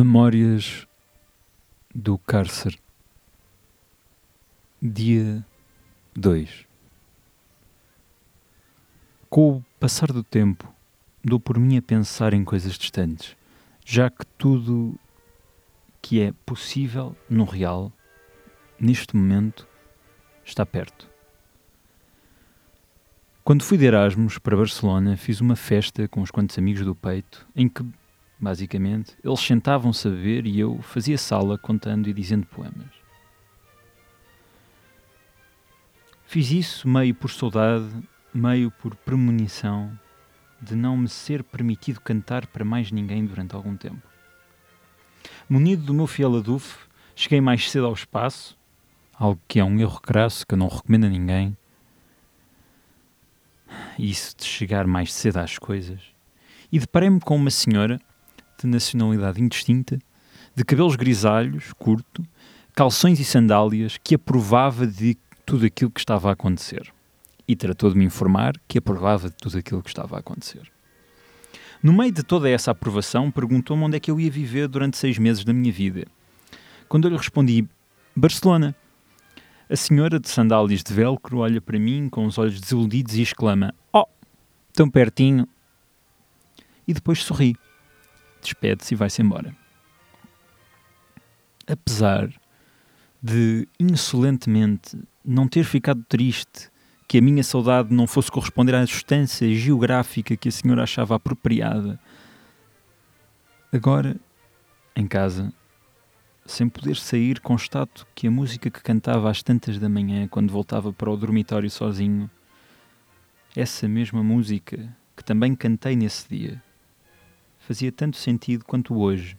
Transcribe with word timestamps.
Memórias 0.00 0.86
do 1.92 2.16
Cárcere, 2.18 2.78
dia 4.80 5.44
2. 6.14 6.66
Com 9.28 9.56
o 9.56 9.64
passar 9.80 10.12
do 10.12 10.22
tempo, 10.22 10.72
dou 11.24 11.40
por 11.40 11.58
mim 11.58 11.76
a 11.76 11.82
pensar 11.82 12.32
em 12.32 12.44
coisas 12.44 12.78
distantes, 12.78 13.36
já 13.84 14.08
que 14.08 14.24
tudo 14.24 14.96
que 16.00 16.20
é 16.20 16.32
possível 16.46 17.16
no 17.28 17.42
real, 17.42 17.92
neste 18.78 19.16
momento, 19.16 19.66
está 20.44 20.64
perto. 20.64 21.10
Quando 23.42 23.64
fui 23.64 23.76
de 23.76 23.86
Erasmus 23.86 24.38
para 24.38 24.56
Barcelona, 24.56 25.16
fiz 25.16 25.40
uma 25.40 25.56
festa 25.56 26.06
com 26.06 26.20
uns 26.20 26.30
quantos 26.30 26.56
amigos 26.56 26.84
do 26.84 26.94
peito, 26.94 27.44
em 27.56 27.68
que 27.68 27.84
basicamente. 28.38 29.16
Eles 29.22 29.40
sentavam-se 29.40 30.06
a 30.06 30.10
ver 30.10 30.46
e 30.46 30.58
eu 30.60 30.80
fazia 30.82 31.18
sala 31.18 31.58
contando 31.58 32.08
e 32.08 32.12
dizendo 32.12 32.46
poemas. 32.46 32.86
Fiz 36.26 36.50
isso 36.50 36.88
meio 36.88 37.14
por 37.14 37.30
saudade, 37.30 37.90
meio 38.34 38.70
por 38.70 38.94
premonição 38.94 39.98
de 40.60 40.74
não 40.74 40.96
me 40.96 41.08
ser 41.08 41.42
permitido 41.42 42.00
cantar 42.00 42.46
para 42.46 42.64
mais 42.64 42.90
ninguém 42.90 43.24
durante 43.24 43.54
algum 43.54 43.76
tempo. 43.76 44.02
Munido 45.48 45.84
do 45.84 45.94
meu 45.94 46.06
fiel 46.06 46.36
adufo, 46.36 46.88
cheguei 47.14 47.40
mais 47.40 47.70
cedo 47.70 47.86
ao 47.86 47.92
espaço, 47.92 48.58
algo 49.14 49.40
que 49.48 49.58
é 49.58 49.64
um 49.64 49.78
erro 49.80 50.00
crasso 50.00 50.46
que 50.46 50.54
eu 50.54 50.58
não 50.58 50.68
recomendo 50.68 51.06
a 51.06 51.08
ninguém. 51.08 51.56
Isso 53.98 54.36
de 54.36 54.44
chegar 54.44 54.86
mais 54.86 55.12
cedo 55.12 55.38
às 55.38 55.58
coisas. 55.58 56.00
E 56.70 56.78
deparei-me 56.78 57.20
com 57.20 57.36
uma 57.36 57.50
senhora 57.50 57.98
de 58.60 58.66
nacionalidade 58.66 59.42
indistinta, 59.42 59.98
de 60.54 60.64
cabelos 60.64 60.96
grisalhos, 60.96 61.72
curto, 61.78 62.26
calções 62.74 63.20
e 63.20 63.24
sandálias, 63.24 63.98
que 64.02 64.14
aprovava 64.14 64.86
de 64.86 65.16
tudo 65.46 65.66
aquilo 65.66 65.90
que 65.90 66.00
estava 66.00 66.28
a 66.28 66.32
acontecer. 66.32 66.92
E 67.46 67.56
tratou 67.56 67.90
de 67.90 67.96
me 67.96 68.04
informar 68.04 68.54
que 68.66 68.78
aprovava 68.78 69.28
de 69.30 69.36
tudo 69.36 69.58
aquilo 69.58 69.82
que 69.82 69.88
estava 69.88 70.16
a 70.16 70.20
acontecer. 70.20 70.70
No 71.82 71.92
meio 71.92 72.12
de 72.12 72.22
toda 72.22 72.50
essa 72.50 72.72
aprovação, 72.72 73.30
perguntou-me 73.30 73.84
onde 73.84 73.96
é 73.96 74.00
que 74.00 74.10
eu 74.10 74.18
ia 74.18 74.30
viver 74.30 74.66
durante 74.66 74.96
seis 74.96 75.16
meses 75.16 75.44
da 75.44 75.52
minha 75.52 75.72
vida. 75.72 76.06
Quando 76.88 77.06
eu 77.06 77.12
lhe 77.12 77.16
respondi, 77.16 77.66
Barcelona. 78.16 78.74
A 79.70 79.76
senhora 79.76 80.18
de 80.18 80.28
sandálias 80.28 80.82
de 80.82 80.92
velcro 80.94 81.38
olha 81.38 81.60
para 81.60 81.78
mim 81.78 82.08
com 82.08 82.24
os 82.24 82.38
olhos 82.38 82.58
desiludidos 82.58 83.14
e 83.14 83.22
exclama: 83.22 83.74
Oh, 83.92 84.06
tão 84.72 84.88
pertinho! 84.90 85.46
E 86.86 86.94
depois 86.94 87.22
sorri 87.22 87.54
despede-se 88.42 88.94
e 88.94 88.96
vai-se 88.96 89.22
embora. 89.22 89.54
Apesar 91.66 92.28
de 93.22 93.66
insolentemente 93.78 94.98
não 95.24 95.48
ter 95.48 95.64
ficado 95.64 96.02
triste 96.08 96.70
que 97.06 97.18
a 97.18 97.22
minha 97.22 97.42
saudade 97.42 97.92
não 97.92 98.06
fosse 98.06 98.30
corresponder 98.30 98.74
à 98.74 98.84
distância 98.84 99.52
geográfica 99.54 100.36
que 100.36 100.48
a 100.48 100.52
senhora 100.52 100.82
achava 100.82 101.16
apropriada, 101.16 101.98
agora, 103.72 104.16
em 104.94 105.06
casa, 105.06 105.52
sem 106.44 106.68
poder 106.68 106.96
sair, 106.96 107.40
constato 107.40 108.06
que 108.14 108.26
a 108.26 108.30
música 108.30 108.70
que 108.70 108.82
cantava 108.82 109.30
às 109.30 109.42
tantas 109.42 109.78
da 109.78 109.88
manhã, 109.88 110.28
quando 110.28 110.52
voltava 110.52 110.92
para 110.92 111.10
o 111.10 111.16
dormitório 111.16 111.70
sozinho, 111.70 112.30
essa 113.56 113.88
mesma 113.88 114.22
música 114.22 114.94
que 115.16 115.24
também 115.24 115.54
cantei 115.54 115.96
nesse 115.96 116.28
dia, 116.28 116.62
fazia 117.68 117.92
tanto 117.92 118.16
sentido 118.16 118.64
quanto 118.64 118.98
hoje, 118.98 119.38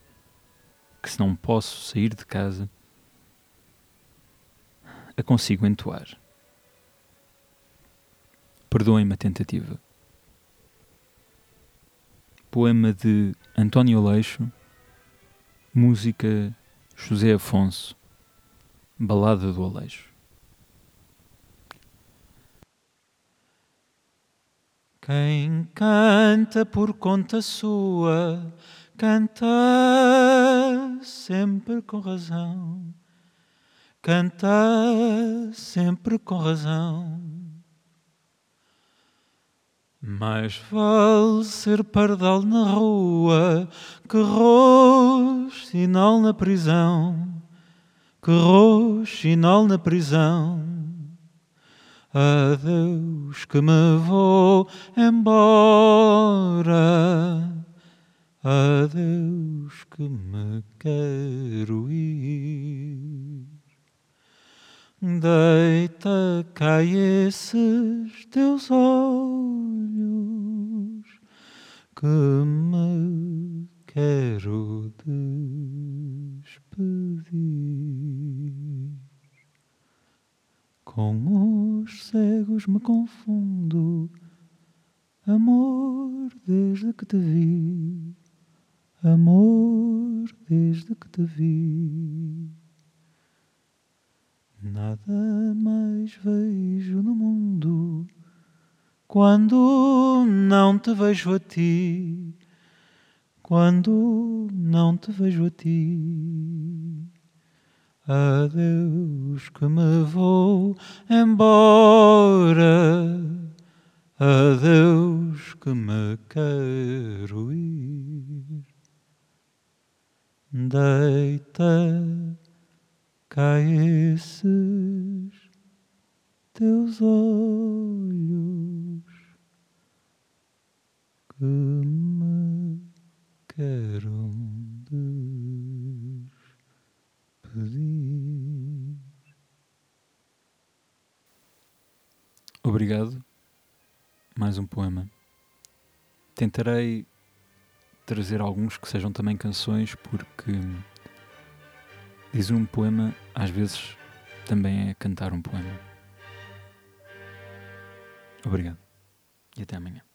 que 1.01 1.09
se 1.09 1.19
não 1.19 1.35
posso 1.35 1.81
sair 1.81 2.13
de 2.13 2.23
casa, 2.23 2.69
a 5.17 5.23
consigo 5.23 5.65
entoar. 5.65 6.15
Perdoem-me 8.69 9.15
a 9.15 9.17
tentativa. 9.17 9.81
Poema 12.51 12.93
de 12.93 13.33
António 13.57 13.99
Leixo, 13.99 14.47
música 15.73 16.55
José 16.95 17.33
Afonso, 17.33 17.97
Balada 18.95 19.51
do 19.51 19.63
Aleixo. 19.63 20.08
Quem 25.01 25.67
canta 25.73 26.65
por 26.65 26.93
conta 26.93 27.41
sua, 27.41 28.53
canta 28.97 29.45
sempre 31.01 31.81
com 31.81 31.99
razão. 31.99 32.93
Canta 34.01 34.47
sempre 35.53 36.19
com 36.19 36.37
razão. 36.37 37.19
Mais 40.01 40.57
vale 40.71 41.43
ser 41.43 41.83
pardal 41.83 42.41
na 42.41 42.63
rua 42.63 43.67
que 44.07 44.17
roxinol 44.17 46.21
na 46.21 46.33
prisão, 46.33 47.27
que 48.21 48.31
roxinol 48.31 49.67
na 49.67 49.77
prisão. 49.77 50.88
Adeus 52.11 53.45
que 53.45 53.61
me 53.61 53.97
vou 53.99 54.67
embora. 54.97 56.73
Adeus 58.43 59.83
que 59.91 60.09
me 60.09 60.63
quero 60.79 61.91
ir. 61.91 63.45
Deita 65.01 66.45
cai 66.55 66.89
esses 67.27 68.25
teus 68.31 68.71
olhos 68.71 69.59
que 71.95 72.07
me 72.07 73.69
quero 73.85 74.91
despedir. 76.43 76.89
Com 80.83 81.13
cegos 82.09 82.65
me 82.65 82.79
confundo, 82.79 84.09
amor, 85.27 86.31
desde 86.45 86.91
que 86.91 87.05
te 87.05 87.17
vi, 87.17 88.15
amor, 89.03 90.27
desde 90.49 90.95
que 90.95 91.07
te 91.07 91.23
vi. 91.23 92.49
Nada 94.59 95.53
mais 95.55 96.15
vejo 96.15 97.03
no 97.03 97.15
mundo 97.15 98.07
quando 99.07 100.25
não 100.27 100.79
te 100.79 100.93
vejo 100.93 101.33
a 101.33 101.39
ti, 101.39 102.35
quando 103.43 104.47
não 104.51 104.97
te 104.97 105.11
vejo 105.11 105.45
a 105.45 105.49
ti. 105.51 107.08
Adeus 108.11 109.49
que 109.49 109.67
me 109.67 110.03
vou 110.03 110.75
embora. 111.07 113.05
Adeus 114.17 115.53
que 115.53 115.75
me 115.75 116.17
quero 116.27 117.53
ir. 117.53 118.65
Deita 120.51 122.03
cá 123.29 123.61
esses 123.61 125.31
teus 126.51 126.99
olhos 126.99 129.03
que 131.37 131.45
me 131.45 132.81
quero 133.47 134.38
Obrigado. 142.79 143.21
Mais 144.37 144.57
um 144.57 144.65
poema. 144.65 145.05
Tentarei 146.33 147.05
trazer 148.05 148.39
alguns 148.39 148.77
que 148.77 148.87
sejam 148.87 149.11
também 149.11 149.35
canções, 149.35 149.95
porque 149.95 150.53
dizer 152.31 152.53
um 152.53 152.65
poema 152.65 153.13
às 153.35 153.49
vezes 153.49 153.97
também 154.45 154.91
é 154.91 154.93
cantar 154.93 155.33
um 155.33 155.41
poema. 155.41 155.77
Obrigado 158.45 158.77
e 159.57 159.63
até 159.63 159.75
amanhã. 159.75 160.08